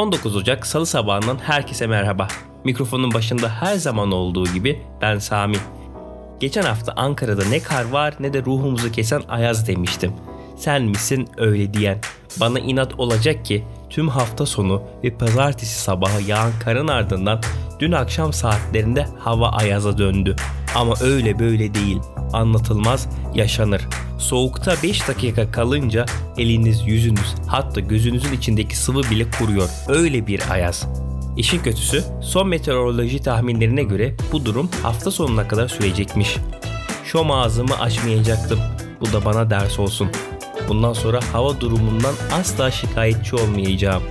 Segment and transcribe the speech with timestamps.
[0.00, 2.28] 19 Ocak Salı sabahından herkese merhaba.
[2.64, 5.56] Mikrofonun başında her zaman olduğu gibi ben Sami.
[6.40, 10.12] Geçen hafta Ankara'da ne kar var ne de ruhumuzu kesen ayaz demiştim.
[10.56, 11.98] Sen misin öyle diyen?
[12.40, 17.40] Bana inat olacak ki tüm hafta sonu ve pazartesi sabahı yağan karın ardından
[17.80, 20.36] dün akşam saatlerinde hava ayaza döndü.
[20.74, 22.00] Ama öyle böyle değil.
[22.32, 23.88] Anlatılmaz, yaşanır.
[24.20, 26.06] Soğukta 5 dakika kalınca
[26.38, 29.68] eliniz, yüzünüz, hatta gözünüzün içindeki sıvı bile kuruyor.
[29.88, 30.86] Öyle bir ayaz.
[31.36, 36.36] İşin kötüsü son meteoroloji tahminlerine göre bu durum hafta sonuna kadar sürecekmiş.
[37.04, 38.60] Şom ağzımı açmayacaktım.
[39.00, 40.08] Bu da bana ders olsun.
[40.68, 44.02] Bundan sonra hava durumundan asla şikayetçi olmayacağım.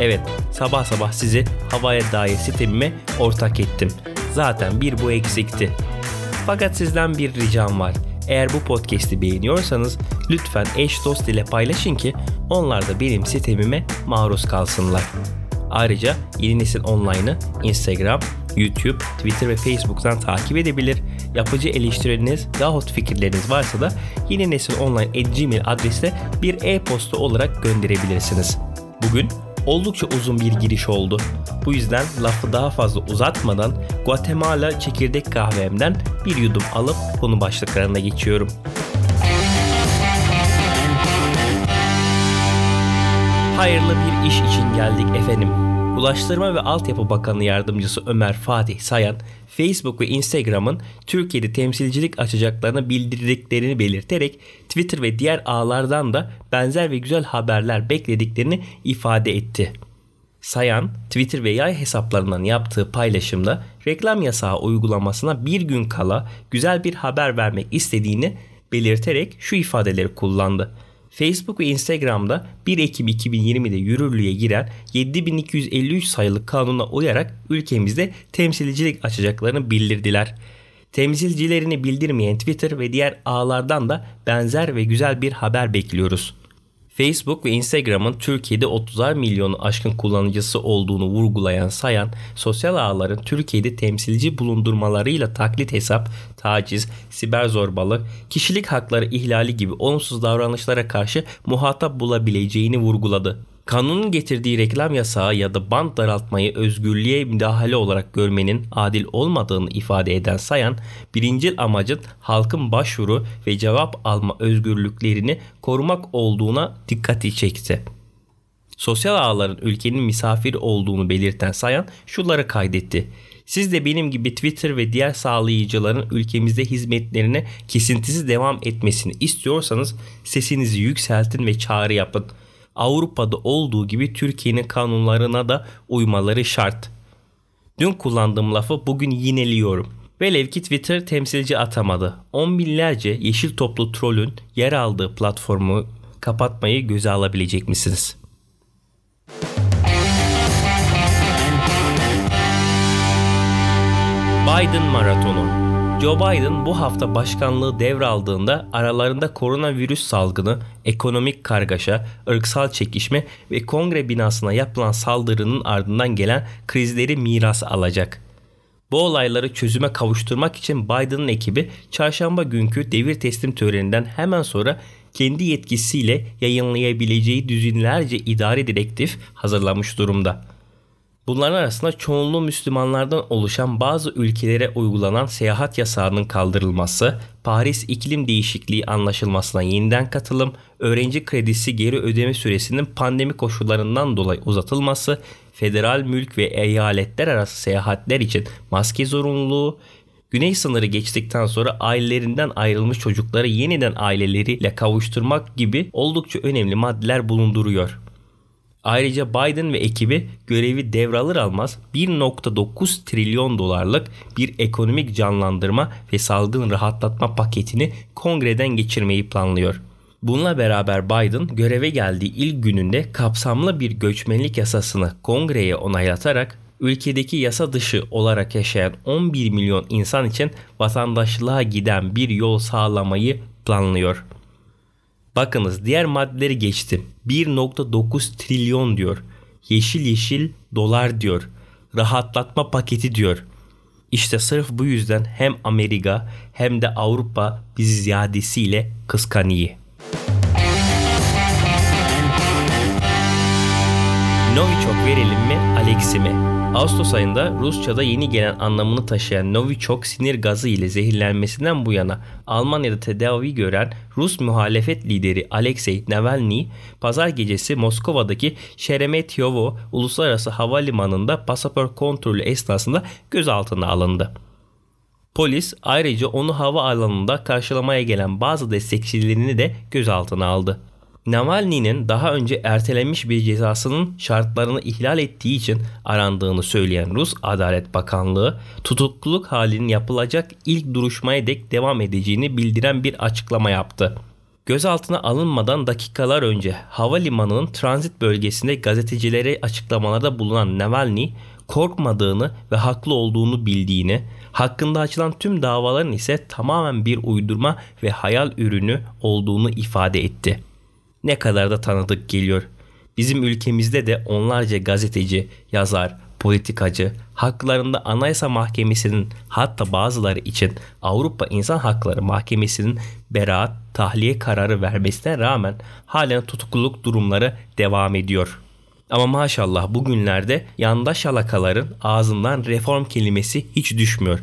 [0.00, 0.20] Evet,
[0.52, 3.88] sabah sabah sizi havaya dair sistemime ortak ettim.
[4.32, 5.72] Zaten bir bu eksikti.
[6.46, 7.94] Fakat sizden bir ricam var.
[8.28, 9.98] Eğer bu podcast'i beğeniyorsanız
[10.30, 12.14] lütfen eş dost ile paylaşın ki
[12.50, 15.02] onlar da benim sistemime maruz kalsınlar.
[15.70, 18.20] Ayrıca Yeni Nesil Online'ı Instagram,
[18.56, 21.02] YouTube, Twitter ve Facebook'tan takip edebilir.
[21.34, 23.92] Yapıcı eleştirileriniz yahut fikirleriniz varsa da
[24.28, 26.12] Yeni Nesil Online gmail adresine
[26.42, 28.58] bir e-posta olarak gönderebilirsiniz.
[29.02, 29.28] Bugün
[29.68, 31.16] oldukça uzun bir giriş oldu.
[31.64, 33.72] Bu yüzden lafı daha fazla uzatmadan
[34.06, 38.48] Guatemala çekirdek kahvemden bir yudum alıp konu başlıklarına geçiyorum.
[43.56, 45.67] Hayırlı bir iş için geldik efendim.
[45.98, 49.16] Ulaştırma ve Altyapı Bakanı Yardımcısı Ömer Fatih Sayan,
[49.48, 56.98] Facebook ve Instagram'ın Türkiye'de temsilcilik açacaklarını bildirdiklerini belirterek Twitter ve diğer ağlardan da benzer ve
[56.98, 59.72] güzel haberler beklediklerini ifade etti.
[60.40, 66.94] Sayan, Twitter ve yay hesaplarından yaptığı paylaşımda reklam yasağı uygulamasına bir gün kala güzel bir
[66.94, 68.36] haber vermek istediğini
[68.72, 70.74] belirterek şu ifadeleri kullandı.
[71.18, 79.70] Facebook ve Instagram'da 1 Ekim 2020'de yürürlüğe giren 7253 sayılı kanuna uyarak ülkemizde temsilcilik açacaklarını
[79.70, 80.34] bildirdiler.
[80.92, 86.34] Temsilcilerini bildirmeyen Twitter ve diğer ağlardan da benzer ve güzel bir haber bekliyoruz.
[86.98, 94.38] Facebook ve Instagram'ın Türkiye'de 30'ar milyonu aşkın kullanıcısı olduğunu vurgulayan Sayan, sosyal ağların Türkiye'de temsilci
[94.38, 102.78] bulundurmalarıyla taklit hesap, taciz, siber zorbalık, kişilik hakları ihlali gibi olumsuz davranışlara karşı muhatap bulabileceğini
[102.78, 103.38] vurguladı.
[103.68, 110.16] Kanunun getirdiği reklam yasağı ya da band daraltmayı özgürlüğe müdahale olarak görmenin adil olmadığını ifade
[110.16, 110.78] eden Sayan,
[111.14, 117.82] birincil amacın halkın başvuru ve cevap alma özgürlüklerini korumak olduğuna dikkati çekti.
[118.76, 123.10] Sosyal ağların ülkenin misafir olduğunu belirten Sayan şunları kaydetti.
[123.46, 130.80] Siz de benim gibi Twitter ve diğer sağlayıcıların ülkemizde hizmetlerine kesintisiz devam etmesini istiyorsanız sesinizi
[130.80, 132.26] yükseltin ve çağrı yapın.
[132.78, 136.90] Avrupa'da olduğu gibi Türkiye'nin kanunlarına da uymaları şart.
[137.78, 139.86] Dün kullandığım lafı bugün yineliyorum.
[140.20, 142.14] Velev ki Twitter temsilci atamadı.
[142.32, 145.86] On binlerce yeşil toplu trollün yer aldığı platformu
[146.20, 148.16] kapatmayı göze alabilecek misiniz?
[154.46, 163.26] Biden Maratonu Joe Biden bu hafta başkanlığı devraldığında aralarında koronavirüs salgını, ekonomik kargaşa, ırksal çekişme
[163.50, 168.22] ve kongre binasına yapılan saldırının ardından gelen krizleri miras alacak.
[168.90, 174.80] Bu olayları çözüme kavuşturmak için Biden'ın ekibi çarşamba günkü devir teslim töreninden hemen sonra
[175.14, 180.44] kendi yetkisiyle yayınlayabileceği düzinlerce idari direktif hazırlamış durumda.
[181.28, 189.62] Bunların arasında çoğunluğu Müslümanlardan oluşan bazı ülkelere uygulanan seyahat yasağının kaldırılması, Paris İklim Değişikliği Anlaşılmasına
[189.62, 195.20] yeniden katılım, öğrenci kredisi geri ödeme süresinin pandemi koşullarından dolayı uzatılması,
[195.52, 199.78] federal mülk ve eyaletler arası seyahatler için maske zorunluluğu,
[200.30, 207.98] Güney sınırı geçtikten sonra ailelerinden ayrılmış çocukları yeniden aileleriyle kavuşturmak gibi oldukça önemli maddeler bulunduruyor.
[208.88, 214.06] Ayrıca Biden ve ekibi görevi devralır almaz 1.9 trilyon dolarlık
[214.36, 219.82] bir ekonomik canlandırma ve salgın rahatlatma paketini kongreden geçirmeyi planlıyor.
[220.22, 227.72] Bununla beraber Biden göreve geldiği ilk gününde kapsamlı bir göçmenlik yasasını kongreye onaylatarak ülkedeki yasa
[227.72, 234.24] dışı olarak yaşayan 11 milyon insan için vatandaşlığa giden bir yol sağlamayı planlıyor.
[235.38, 237.06] Bakınız diğer maddeleri geçtim.
[237.26, 239.24] 1.9 trilyon diyor.
[239.68, 241.48] Yeşil yeşil dolar diyor.
[241.96, 243.44] Rahatlatma paketi diyor.
[244.12, 249.70] İşte sırf bu yüzden hem Amerika hem de Avrupa bizi ziyadesiyle kıskanıyor.
[254.56, 256.57] Novichok verelim mi, Alex'i mi?
[256.74, 263.00] Ağustos ayında Rusça'da yeni gelen anlamını taşıyan Novichok sinir gazı ile zehirlenmesinden bu yana Almanya'da
[263.00, 266.66] tedavi gören Rus muhalefet lideri Alexei Navalny,
[267.00, 274.34] pazar gecesi Moskova'daki Sheremetyevo Uluslararası Havalimanı'nda pasaport kontrolü esnasında gözaltına alındı.
[275.34, 280.80] Polis ayrıca onu hava alanında karşılamaya gelen bazı destekçilerini de gözaltına aldı.
[281.26, 288.60] Navalny'nin daha önce ertelenmiş bir cezasının şartlarını ihlal ettiği için arandığını söyleyen Rus Adalet Bakanlığı,
[288.84, 294.18] tutukluluk halinin yapılacak ilk duruşmaya dek devam edeceğini bildiren bir açıklama yaptı.
[294.66, 301.30] Gözaltına alınmadan dakikalar önce havalimanının transit bölgesinde gazetecilere açıklamalarda bulunan Navalny,
[301.66, 308.52] korkmadığını ve haklı olduğunu bildiğini, hakkında açılan tüm davaların ise tamamen bir uydurma ve hayal
[308.56, 310.67] ürünü olduğunu ifade etti
[311.24, 312.62] ne kadar da tanıdık geliyor.
[313.16, 320.72] Bizim ülkemizde de onlarca gazeteci, yazar, politikacı, haklarında Anayasa Mahkemesi'nin hatta bazıları için
[321.02, 322.98] Avrupa İnsan Hakları Mahkemesi'nin
[323.30, 325.74] beraat, tahliye kararı vermesine rağmen
[326.06, 328.60] halen tutukluluk durumları devam ediyor.
[329.10, 334.38] Ama maşallah bugünlerde yandaş alakaların ağzından reform kelimesi hiç düşmüyor.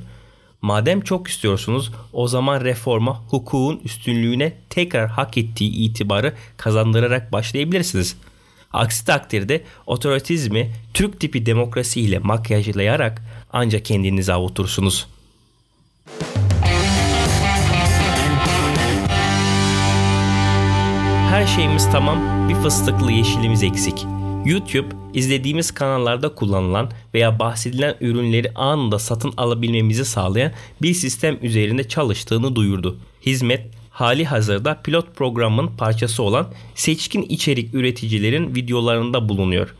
[0.66, 8.18] Madem çok istiyorsunuz o zaman reforma hukukun üstünlüğüne tekrar hak ettiği itibarı kazandırarak başlayabilirsiniz.
[8.74, 13.22] Aksi takdirde otoritizmi Türk tipi demokrasi ile makyajlayarak
[13.54, 15.08] ancak kendinizi avutursunuz.
[21.30, 24.06] Her şeyimiz tamam, bir fıstıklı yeşilimiz eksik.
[24.46, 30.52] YouTube izlediğimiz kanallarda kullanılan veya bahsedilen ürünleri anında satın alabilmemizi sağlayan
[30.82, 32.98] bir sistem üzerinde çalıştığını duyurdu.
[33.26, 39.76] Hizmet hali hazırda pilot programın parçası olan seçkin içerik üreticilerin videolarında bulunuyor.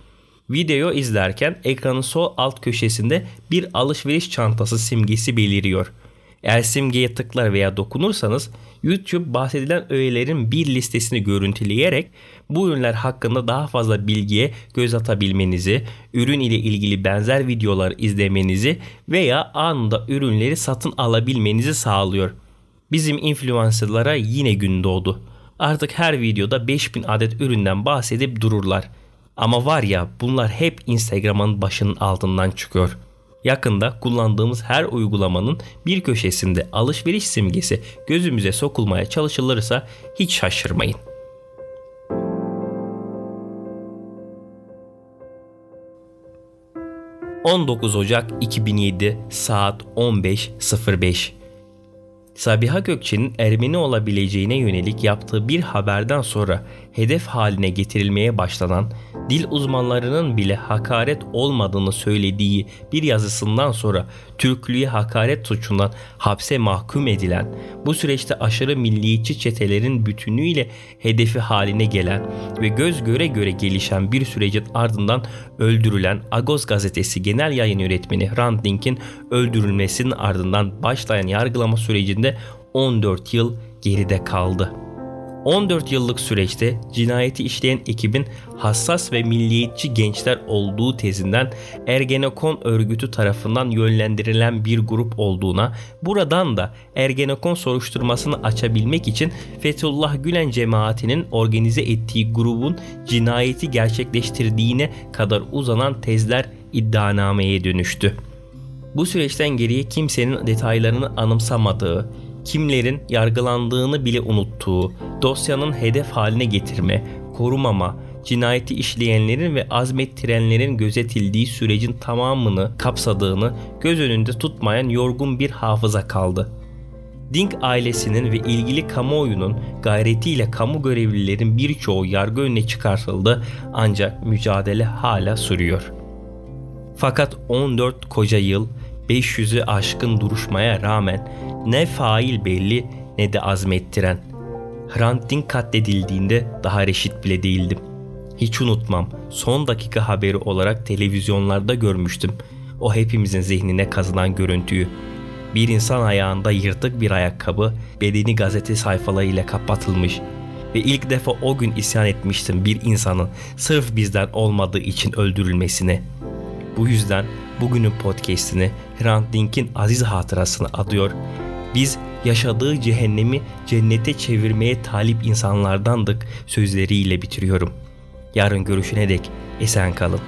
[0.50, 5.92] Video izlerken ekranın sol alt köşesinde bir alışveriş çantası simgesi beliriyor.
[6.46, 8.52] Eğer simgeye tıklar veya dokunursanız
[8.84, 12.08] YouTube bahsedilen öğelerin bir listesini görüntüleyerek
[12.50, 19.52] bu ürünler hakkında daha fazla bilgiye göz atabilmenizi, ürün ile ilgili benzer videolar izlemenizi veya
[19.54, 22.32] anında ürünleri satın alabilmenizi sağlıyor.
[22.92, 25.22] Bizim influencerlara yine gün doğdu.
[25.60, 28.90] Artık her videoda 5000 adet üründen bahsedip dururlar.
[29.38, 32.98] Ama var ya bunlar hep Instagram'ın başının altından çıkıyor.
[33.46, 39.88] Yakında kullandığımız her uygulamanın bir köşesinde alışveriş simgesi gözümüze sokulmaya çalışılırsa
[40.20, 40.96] hiç şaşırmayın.
[47.44, 51.32] 19 Ocak 2007 saat 15.05
[52.36, 56.66] Sabiha Gökçe'nin Ermeni olabileceğine yönelik yaptığı bir haberden sonra
[56.96, 58.92] hedef haline getirilmeye başlanan,
[59.30, 64.08] dil uzmanlarının bile hakaret olmadığını söylediği bir yazısından sonra
[64.38, 67.56] Türklüğe hakaret suçundan hapse mahkum edilen,
[67.86, 70.70] bu süreçte aşırı milliyetçi çetelerin bütünüyle
[71.00, 72.22] hedefi haline gelen
[72.62, 75.24] ve göz göre göre gelişen bir sürecin ardından
[75.60, 79.00] öldürülen Agos gazetesi genel yayın yönetmeni Hrant Dink'in
[79.32, 82.38] öldürülmesinin ardından başlayan yargılama sürecinde
[82.74, 84.85] 14 yıl geride kaldı.
[85.46, 88.26] 14 yıllık süreçte cinayeti işleyen ekibin
[88.58, 91.52] hassas ve milliyetçi gençler olduğu tezinden
[91.88, 95.74] Ergenekon örgütü tarafından yönlendirilen bir grup olduğuna,
[96.04, 105.44] buradan da Ergenekon soruşturmasını açabilmek için Fethullah Gülen cemaatinin organize ettiği grubun cinayeti gerçekleştirdiğine kadar
[105.52, 108.18] uzanan tezler iddianameye dönüştü.
[108.96, 112.10] Bu süreçten geriye kimsenin detaylarını anımsamadığı,
[112.46, 117.04] kimlerin yargılandığını bile unuttuğu, dosyanın hedef haline getirme,
[117.38, 126.08] korumama, cinayeti işleyenlerin ve azmettirenlerin gözetildiği sürecin tamamını kapsadığını göz önünde tutmayan yorgun bir hafıza
[126.08, 126.52] kaldı.
[127.34, 135.38] Dink ailesinin ve ilgili kamuoyunun gayretiyle kamu görevlilerin birçoğu yargı önüne çıkartıldı ancak mücadele hala
[135.38, 135.92] sürüyor.
[136.98, 138.68] Fakat 14 koca yıl
[139.10, 141.28] 500'ü aşkın duruşmaya rağmen
[141.66, 142.86] ne fail belli
[143.18, 144.18] ne de azmettiren.
[144.90, 147.80] Hrant Dink katledildiğinde daha reşit bile değildim.
[148.38, 152.32] Hiç unutmam son dakika haberi olarak televizyonlarda görmüştüm.
[152.80, 154.88] O hepimizin zihnine kazınan görüntüyü.
[155.56, 160.22] Bir insan ayağında yırtık bir ayakkabı, bedeni gazete sayfalarıyla kapatılmış
[160.76, 166.02] ve ilk defa o gün isyan etmiştim bir insanın sırf bizden olmadığı için öldürülmesine.
[166.78, 167.26] Bu yüzden
[167.62, 171.12] bugünün podcast'ini Hrant Dink'in aziz hatırasını adıyor.
[171.76, 177.74] Biz yaşadığı cehennemi cennete çevirmeye talip insanlardandık sözleriyle bitiriyorum.
[178.36, 179.30] Yarın görüşene dek
[179.60, 180.22] Esen kalın.